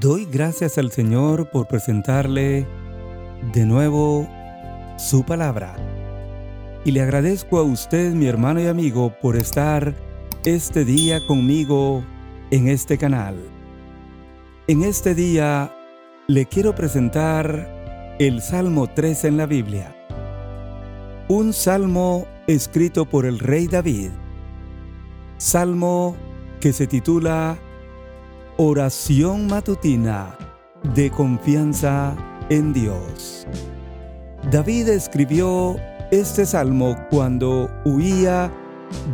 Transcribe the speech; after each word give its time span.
Doy 0.00 0.26
gracias 0.26 0.76
al 0.76 0.90
Señor 0.90 1.50
por 1.50 1.68
presentarle 1.68 2.66
de 3.52 3.64
nuevo 3.64 4.28
su 4.98 5.24
palabra. 5.24 5.76
Y 6.84 6.90
le 6.90 7.00
agradezco 7.00 7.58
a 7.58 7.62
usted, 7.62 8.12
mi 8.12 8.26
hermano 8.26 8.60
y 8.60 8.66
amigo, 8.66 9.14
por 9.22 9.36
estar 9.36 9.94
este 10.44 10.84
día 10.84 11.24
conmigo 11.24 12.04
en 12.50 12.66
este 12.66 12.98
canal. 12.98 13.36
En 14.66 14.82
este 14.82 15.14
día 15.14 15.72
le 16.26 16.46
quiero 16.46 16.74
presentar 16.74 18.16
el 18.18 18.42
Salmo 18.42 18.88
3 18.88 19.24
en 19.24 19.36
la 19.36 19.46
Biblia. 19.46 19.94
Un 21.28 21.52
salmo 21.52 22.26
escrito 22.48 23.04
por 23.04 23.26
el 23.26 23.38
rey 23.38 23.68
David. 23.68 24.10
Salmo 25.38 26.16
que 26.60 26.72
se 26.72 26.88
titula 26.88 27.58
Oración 28.56 29.48
matutina 29.48 30.38
de 30.94 31.10
confianza 31.10 32.14
en 32.50 32.72
Dios. 32.72 33.48
David 34.52 34.90
escribió 34.90 35.74
este 36.12 36.46
salmo 36.46 36.94
cuando 37.10 37.68
huía 37.84 38.52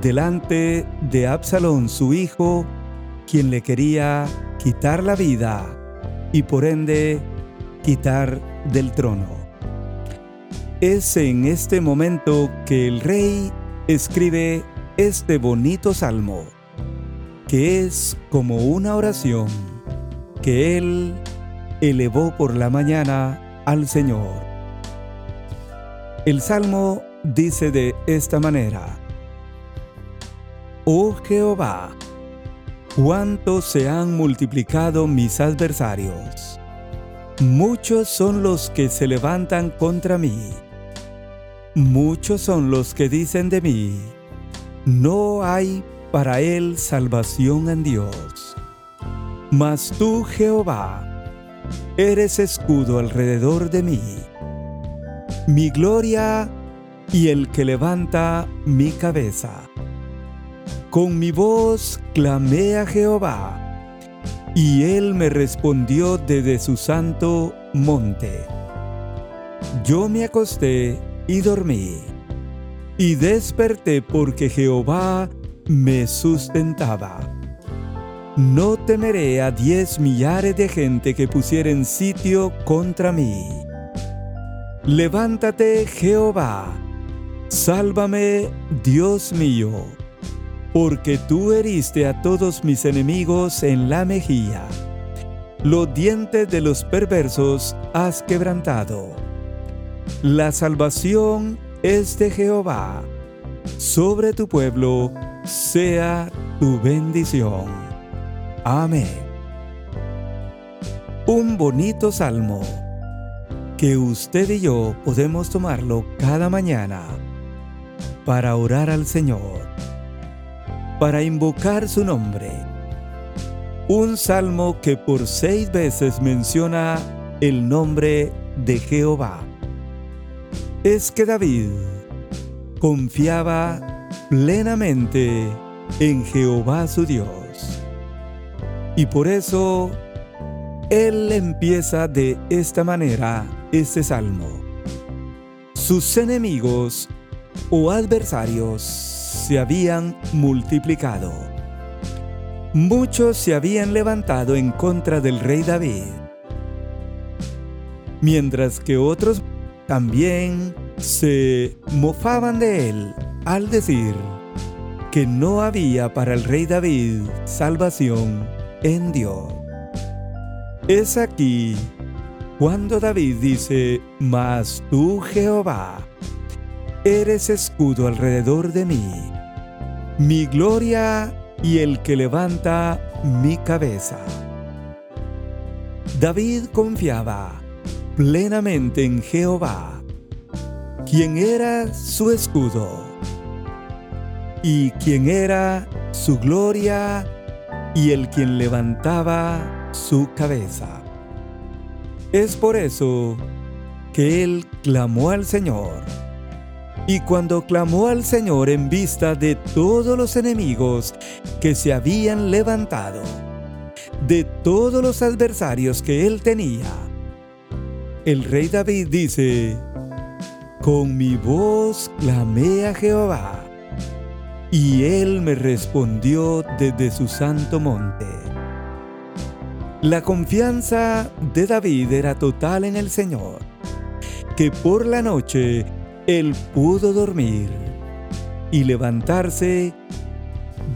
delante 0.02 0.86
de 1.10 1.26
Absalón, 1.26 1.88
su 1.88 2.12
hijo, 2.12 2.66
quien 3.26 3.48
le 3.48 3.62
quería 3.62 4.26
quitar 4.62 5.02
la 5.02 5.16
vida 5.16 5.64
y 6.34 6.42
por 6.42 6.66
ende 6.66 7.18
quitar 7.82 8.38
del 8.70 8.92
trono. 8.92 9.38
Es 10.82 11.16
en 11.16 11.46
este 11.46 11.80
momento 11.80 12.50
que 12.66 12.88
el 12.88 13.00
rey 13.00 13.50
escribe 13.86 14.62
este 14.98 15.38
bonito 15.38 15.94
salmo 15.94 16.59
que 17.50 17.80
es 17.84 18.16
como 18.30 18.58
una 18.58 18.94
oración 18.94 19.48
que 20.40 20.78
Él 20.78 21.16
elevó 21.80 22.32
por 22.36 22.54
la 22.54 22.70
mañana 22.70 23.62
al 23.66 23.88
Señor. 23.88 24.40
El 26.26 26.42
Salmo 26.42 27.02
dice 27.24 27.72
de 27.72 27.92
esta 28.06 28.38
manera, 28.38 28.96
Oh 30.84 31.16
Jehová, 31.26 31.90
cuánto 32.94 33.60
se 33.62 33.88
han 33.88 34.16
multiplicado 34.16 35.08
mis 35.08 35.40
adversarios. 35.40 36.60
Muchos 37.40 38.08
son 38.08 38.44
los 38.44 38.70
que 38.70 38.88
se 38.88 39.08
levantan 39.08 39.70
contra 39.70 40.18
mí. 40.18 40.50
Muchos 41.74 42.42
son 42.42 42.70
los 42.70 42.94
que 42.94 43.08
dicen 43.08 43.48
de 43.48 43.60
mí, 43.60 44.00
no 44.84 45.42
hay 45.42 45.82
para 46.10 46.40
él 46.40 46.76
salvación 46.78 47.68
en 47.68 47.82
Dios. 47.82 48.56
Mas 49.50 49.92
tú, 49.98 50.24
Jehová, 50.24 51.06
eres 51.96 52.38
escudo 52.38 52.98
alrededor 52.98 53.70
de 53.70 53.82
mí, 53.82 54.00
mi 55.46 55.70
gloria 55.70 56.48
y 57.12 57.28
el 57.28 57.48
que 57.50 57.64
levanta 57.64 58.46
mi 58.64 58.90
cabeza. 58.90 59.50
Con 60.90 61.18
mi 61.18 61.30
voz 61.30 62.00
clamé 62.14 62.76
a 62.76 62.86
Jehová, 62.86 63.56
y 64.54 64.82
él 64.82 65.14
me 65.14 65.28
respondió 65.28 66.18
desde 66.18 66.58
su 66.58 66.76
santo 66.76 67.54
monte. 67.72 68.44
Yo 69.84 70.08
me 70.08 70.24
acosté 70.24 70.98
y 71.26 71.40
dormí, 71.40 71.98
y 72.98 73.14
desperté 73.14 74.02
porque 74.02 74.48
Jehová 74.48 75.28
me 75.70 76.04
sustentaba. 76.08 77.20
No 78.36 78.76
temeré 78.76 79.40
a 79.40 79.52
diez 79.52 80.00
millares 80.00 80.56
de 80.56 80.68
gente 80.68 81.14
que 81.14 81.28
pusieren 81.28 81.84
sitio 81.84 82.52
contra 82.64 83.12
mí. 83.12 83.48
Levántate, 84.82 85.86
Jehová, 85.86 86.74
sálvame, 87.46 88.48
Dios 88.82 89.32
mío, 89.32 89.70
porque 90.72 91.18
tú 91.28 91.52
heriste 91.52 92.04
a 92.04 92.20
todos 92.20 92.64
mis 92.64 92.84
enemigos 92.84 93.62
en 93.62 93.88
la 93.88 94.04
mejilla. 94.04 94.66
Los 95.62 95.94
dientes 95.94 96.50
de 96.50 96.62
los 96.62 96.82
perversos 96.82 97.76
has 97.94 98.24
quebrantado. 98.24 99.14
La 100.22 100.50
salvación 100.50 101.60
es 101.84 102.18
de 102.18 102.32
Jehová. 102.32 103.04
Sobre 103.76 104.32
tu 104.32 104.48
pueblo 104.48 105.12
sea 105.50 106.30
tu 106.60 106.80
bendición. 106.80 107.66
Amén. 108.64 109.08
Un 111.26 111.58
bonito 111.58 112.12
salmo 112.12 112.60
que 113.76 113.96
usted 113.96 114.48
y 114.48 114.60
yo 114.60 114.94
podemos 115.04 115.50
tomarlo 115.50 116.04
cada 116.18 116.48
mañana 116.48 117.02
para 118.24 118.54
orar 118.54 118.90
al 118.90 119.06
Señor, 119.06 119.66
para 121.00 121.22
invocar 121.22 121.88
su 121.88 122.04
nombre. 122.04 122.52
Un 123.88 124.16
salmo 124.16 124.80
que 124.80 124.96
por 124.96 125.26
seis 125.26 125.72
veces 125.72 126.20
menciona 126.22 126.98
el 127.40 127.68
nombre 127.68 128.32
de 128.64 128.78
Jehová. 128.78 129.40
Es 130.84 131.10
que 131.10 131.26
David 131.26 131.70
confiaba 132.78 133.99
plenamente 134.28 135.48
en 135.98 136.24
Jehová 136.24 136.86
su 136.86 137.04
Dios. 137.04 137.28
Y 138.96 139.06
por 139.06 139.28
eso 139.28 139.90
Él 140.90 141.32
empieza 141.32 142.08
de 142.08 142.38
esta 142.48 142.84
manera 142.84 143.46
este 143.72 144.02
salmo. 144.02 144.48
Sus 145.74 146.16
enemigos 146.16 147.08
o 147.70 147.90
adversarios 147.90 148.82
se 148.82 149.58
habían 149.58 150.16
multiplicado. 150.32 151.32
Muchos 152.72 153.36
se 153.36 153.54
habían 153.54 153.92
levantado 153.92 154.54
en 154.54 154.70
contra 154.70 155.20
del 155.20 155.40
rey 155.40 155.62
David, 155.64 156.04
mientras 158.20 158.78
que 158.78 158.96
otros 158.96 159.42
también 159.88 160.72
se 160.98 161.76
mofaban 161.90 162.60
de 162.60 162.90
él 162.90 163.14
al 163.44 163.70
decir 163.70 164.14
que 165.10 165.26
no 165.26 165.62
había 165.62 166.14
para 166.14 166.34
el 166.34 166.44
rey 166.44 166.66
David 166.66 167.22
salvación 167.44 168.46
en 168.82 169.12
Dios. 169.12 169.52
Es 170.88 171.16
aquí 171.16 171.76
cuando 172.58 173.00
David 173.00 173.36
dice, 173.40 174.00
Mas 174.18 174.82
tú 174.90 175.20
Jehová, 175.20 175.98
eres 177.04 177.50
escudo 177.50 178.06
alrededor 178.06 178.72
de 178.72 178.84
mí, 178.84 179.32
mi 180.18 180.46
gloria 180.46 181.34
y 181.62 181.78
el 181.78 182.00
que 182.02 182.16
levanta 182.16 183.00
mi 183.24 183.56
cabeza. 183.56 184.18
David 186.20 186.66
confiaba 186.72 187.60
plenamente 188.16 189.04
en 189.04 189.22
Jehová, 189.22 190.02
quien 191.06 191.38
era 191.38 191.92
su 191.94 192.30
escudo 192.30 193.09
y 194.62 194.90
quien 194.92 195.28
era 195.28 195.86
su 196.12 196.38
gloria 196.38 197.26
y 197.94 198.12
el 198.12 198.28
quien 198.28 198.58
levantaba 198.58 199.90
su 199.92 200.28
cabeza. 200.34 201.02
Es 202.32 202.56
por 202.56 202.76
eso 202.76 203.36
que 204.12 204.42
él 204.44 204.66
clamó 204.82 205.30
al 205.30 205.44
Señor. 205.44 206.02
Y 207.06 207.20
cuando 207.20 207.66
clamó 207.66 208.06
al 208.06 208.24
Señor 208.24 208.68
en 208.68 208.88
vista 208.88 209.34
de 209.34 209.56
todos 209.56 210.16
los 210.16 210.36
enemigos 210.36 211.14
que 211.60 211.74
se 211.74 211.92
habían 211.92 212.50
levantado, 212.50 213.22
de 214.28 214.44
todos 214.44 215.02
los 215.02 215.22
adversarios 215.22 216.02
que 216.02 216.26
él 216.26 216.42
tenía, 216.42 216.86
el 218.26 218.44
rey 218.44 218.68
David 218.68 219.08
dice, 219.08 219.76
con 220.82 221.16
mi 221.16 221.36
voz 221.36 222.10
clamé 222.20 222.86
a 222.86 222.94
Jehová 222.94 223.69
y 224.70 225.04
él 225.04 225.40
me 225.40 225.54
respondió 225.54 226.64
desde 226.78 227.10
su 227.10 227.26
santo 227.26 227.80
monte. 227.80 228.26
La 230.00 230.22
confianza 230.22 231.30
de 231.52 231.66
David 231.66 232.12
era 232.12 232.34
total 232.34 232.84
en 232.84 232.96
el 232.96 233.10
Señor, 233.10 233.58
que 234.56 234.70
por 234.70 235.06
la 235.06 235.22
noche 235.22 235.84
él 236.26 236.54
pudo 236.72 237.12
dormir 237.12 237.68
y 238.70 238.84
levantarse 238.84 239.92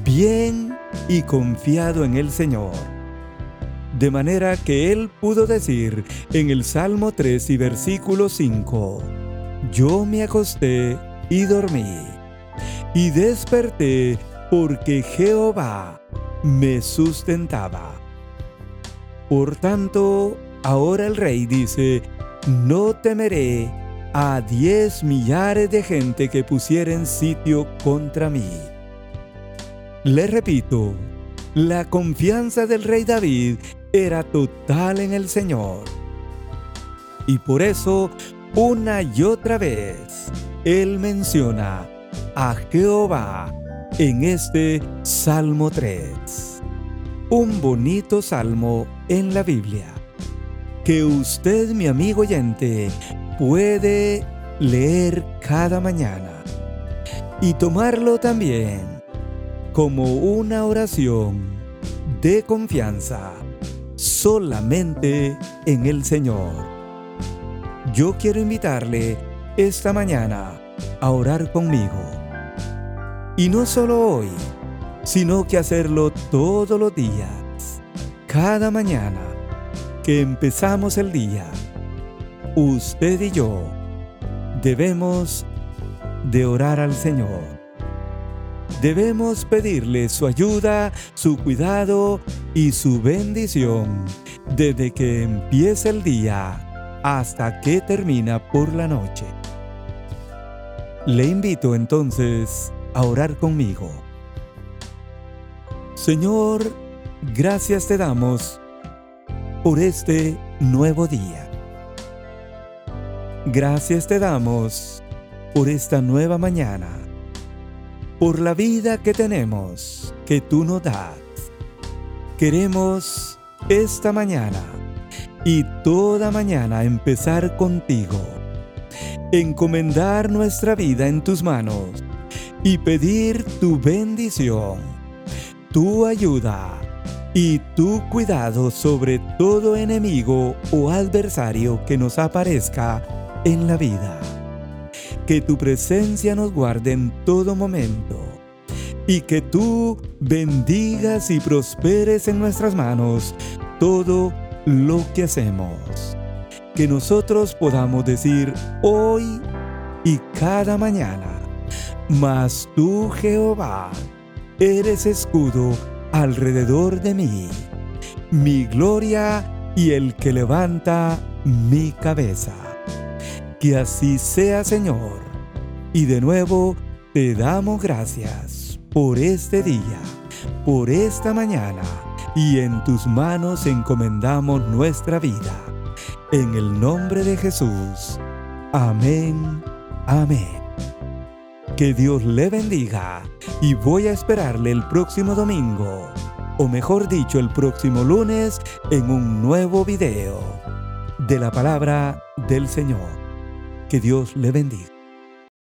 bien 0.05 0.77
y 1.09 1.23
confiado 1.23 2.05
en 2.05 2.17
el 2.17 2.31
Señor. 2.31 2.73
De 3.99 4.11
manera 4.11 4.57
que 4.57 4.93
él 4.93 5.11
pudo 5.21 5.47
decir 5.47 6.05
en 6.33 6.51
el 6.51 6.65
Salmo 6.65 7.13
3 7.13 7.51
y 7.51 7.57
versículo 7.57 8.29
5, 8.29 9.03
Yo 9.73 10.05
me 10.05 10.23
acosté 10.23 10.97
y 11.29 11.43
dormí 11.43 12.24
y 12.95 13.11
desperté 13.11 14.19
porque 14.51 15.03
Jehová 15.03 16.01
me 16.43 16.81
sustentaba. 16.81 17.93
Por 19.29 19.57
tanto, 19.57 20.37
ahora 20.63 21.07
el 21.07 21.17
rey 21.17 21.47
dice, 21.47 22.03
no 22.47 22.95
temeré 22.95 23.71
a 24.13 24.41
diez 24.41 25.03
millares 25.03 25.71
de 25.71 25.83
gente 25.83 26.29
que 26.29 26.45
pusieren 26.45 27.05
sitio 27.07 27.67
contra 27.83 28.31
mí. 28.31 28.49
Le 30.05 30.27
repito, 30.29 30.95
la 31.55 31.89
confianza 31.91 32.67
del 32.67 32.85
rey 32.85 33.05
David 33.05 33.57
era 33.93 34.23
total 34.23 35.01
en 35.01 35.13
el 35.13 35.29
Señor. 35.29 35.85
Y 37.27 37.39
por 37.39 37.63
eso, 37.63 38.11
una 38.55 39.03
y 39.03 39.23
otra 39.23 39.57
vez, 39.57 40.31
él 40.65 40.99
menciona 40.99 41.89
a 42.35 42.55
Jehová 42.71 43.53
en 43.99 44.25
este 44.25 44.83
Salmo 45.03 45.71
3. 45.71 46.63
Un 47.31 47.61
bonito 47.61 48.23
salmo 48.23 48.87
en 49.09 49.35
la 49.35 49.43
Biblia 49.43 49.87
que 50.85 51.05
usted, 51.05 51.71
mi 51.71 51.87
amigo 51.87 52.23
oyente, 52.23 52.91
puede 53.39 54.25
leer 54.61 55.25
cada 55.41 55.81
mañana 55.81 56.43
y 57.41 57.55
tomarlo 57.55 58.19
también 58.19 59.03
como 59.73 60.15
una 60.15 60.65
oración 60.65 61.55
de 62.21 62.43
confianza 62.43 63.33
solamente 63.97 65.37
en 65.67 65.87
el 65.87 66.05
Señor. 66.05 66.53
Yo 67.95 68.17
quiero 68.19 68.41
invitarle 68.41 69.17
esta 69.57 69.93
mañana 69.93 70.61
a 71.01 71.11
orar 71.11 71.53
conmigo. 71.53 72.24
Y 73.37 73.49
no 73.49 73.67
solo 73.67 74.01
hoy, 74.01 74.31
sino 75.03 75.45
que 75.45 75.59
hacerlo 75.59 76.13
todos 76.31 76.79
los 76.79 76.95
días, 76.95 77.83
cada 78.29 78.71
mañana 78.71 79.21
que 80.05 80.21
empezamos 80.21 80.99
el 80.99 81.11
día. 81.11 81.51
Usted 82.55 83.21
y 83.21 83.33
yo 83.33 83.65
debemos 84.63 85.45
de 86.31 86.47
orar 86.47 86.79
al 86.79 86.95
Señor. 86.95 87.43
Debemos 88.81 89.45
pedirle 89.45 90.09
su 90.09 90.29
ayuda, 90.29 90.93
su 91.15 91.37
cuidado 91.37 92.21
y 92.55 92.71
su 92.71 93.03
bendición 93.03 94.05
desde 94.57 94.93
que 94.93 95.25
empieza 95.25 95.91
el 95.91 96.05
día 96.05 97.01
hasta 97.03 97.61
que 97.61 97.81
termina 97.81 98.39
por 98.51 98.73
la 98.73 98.87
noche. 98.87 99.27
Le 101.07 101.27
invito 101.27 101.75
entonces 101.75 102.73
a 102.95 103.03
orar 103.03 103.37
conmigo. 103.37 103.91
Señor, 105.95 106.63
gracias 107.35 107.87
te 107.87 107.99
damos 107.99 108.61
por 109.63 109.79
este 109.79 110.39
nuevo 110.61 111.07
día. 111.07 111.51
Gracias 113.47 114.07
te 114.07 114.19
damos 114.19 115.03
por 115.55 115.69
esta 115.69 116.01
nueva 116.01 116.39
mañana, 116.39 116.89
por 118.19 118.39
la 118.39 118.55
vida 118.55 118.99
que 118.99 119.13
tenemos, 119.13 120.15
que 120.27 120.41
tú 120.41 120.65
nos 120.65 120.83
das. 120.83 121.19
Queremos 122.39 123.39
esta 123.69 124.13
mañana 124.13 124.63
y 125.45 125.65
toda 125.83 126.31
mañana 126.31 126.85
empezar 126.85 127.57
contigo 127.57 128.21
encomendar 129.33 130.31
nuestra 130.31 130.75
vida 130.75 131.09
en 131.09 131.23
tus 131.23 131.43
manos 131.43 132.05
y 132.65 132.79
pedir 132.79 133.45
tu 133.61 133.79
bendición, 133.79 134.81
tu 135.71 136.07
ayuda 136.07 136.81
y 137.33 137.61
tu 137.77 138.03
cuidado 138.09 138.73
sobre 138.73 139.21
todo 139.39 139.77
enemigo 139.77 140.57
o 140.73 140.91
adversario 140.91 141.85
que 141.87 141.97
nos 141.97 142.19
aparezca 142.19 143.07
en 143.45 143.69
la 143.69 143.77
vida. 143.77 144.21
Que 145.27 145.41
tu 145.41 145.57
presencia 145.57 146.35
nos 146.35 146.53
guarde 146.53 146.93
en 146.93 147.13
todo 147.25 147.55
momento 147.55 148.21
y 149.07 149.21
que 149.21 149.41
tú 149.41 149.97
bendigas 150.19 151.31
y 151.31 151.39
prosperes 151.39 152.27
en 152.27 152.41
nuestras 152.41 152.75
manos 152.75 153.37
todo 153.79 154.33
lo 154.67 155.05
que 155.15 155.23
hacemos 155.23 156.17
que 156.75 156.89
nosotros 156.89 157.55
podamos 157.55 158.05
decir 158.05 158.53
hoy 158.83 159.41
y 160.03 160.19
cada 160.39 160.77
mañana, 160.77 161.34
mas 162.09 162.69
tú 162.75 163.11
Jehová, 163.11 163.91
eres 164.59 165.07
escudo 165.07 165.77
alrededor 166.13 167.01
de 167.01 167.15
mí, 167.15 167.49
mi 168.31 168.67
gloria 168.67 169.73
y 169.77 169.93
el 169.93 170.15
que 170.15 170.33
levanta 170.33 171.19
mi 171.45 171.93
cabeza. 171.93 172.55
Que 173.61 173.79
así 173.79 174.19
sea 174.19 174.65
Señor. 174.65 175.21
Y 175.93 176.05
de 176.07 176.21
nuevo 176.21 176.77
te 177.13 177.35
damos 177.35 177.81
gracias 177.81 178.79
por 178.91 179.19
este 179.19 179.63
día, 179.63 180.01
por 180.65 180.91
esta 180.91 181.33
mañana, 181.33 181.83
y 182.35 182.59
en 182.59 182.83
tus 182.85 183.07
manos 183.07 183.67
encomendamos 183.67 184.61
nuestra 184.69 185.19
vida 185.19 185.65
en 186.33 186.55
el 186.55 186.81
nombre 186.81 187.23
de 187.23 187.37
Jesús. 187.37 188.19
Amén. 188.73 189.63
Amén. 190.07 190.64
Que 191.77 191.93
Dios 191.93 192.23
le 192.23 192.51
bendiga 192.51 193.25
y 193.61 193.75
voy 193.75 194.07
a 194.07 194.13
esperarle 194.13 194.71
el 194.71 194.87
próximo 194.87 195.35
domingo, 195.35 196.09
o 196.57 196.69
mejor 196.69 197.09
dicho, 197.09 197.41
el 197.41 197.49
próximo 197.49 198.05
lunes, 198.05 198.61
en 198.93 199.11
un 199.11 199.43
nuevo 199.43 199.85
video 199.85 200.39
de 201.19 201.41
la 201.41 201.51
palabra 201.51 202.23
del 202.47 202.69
Señor. 202.69 203.09
Que 203.89 203.99
Dios 203.99 204.37
le 204.37 204.53
bendiga. 204.53 204.94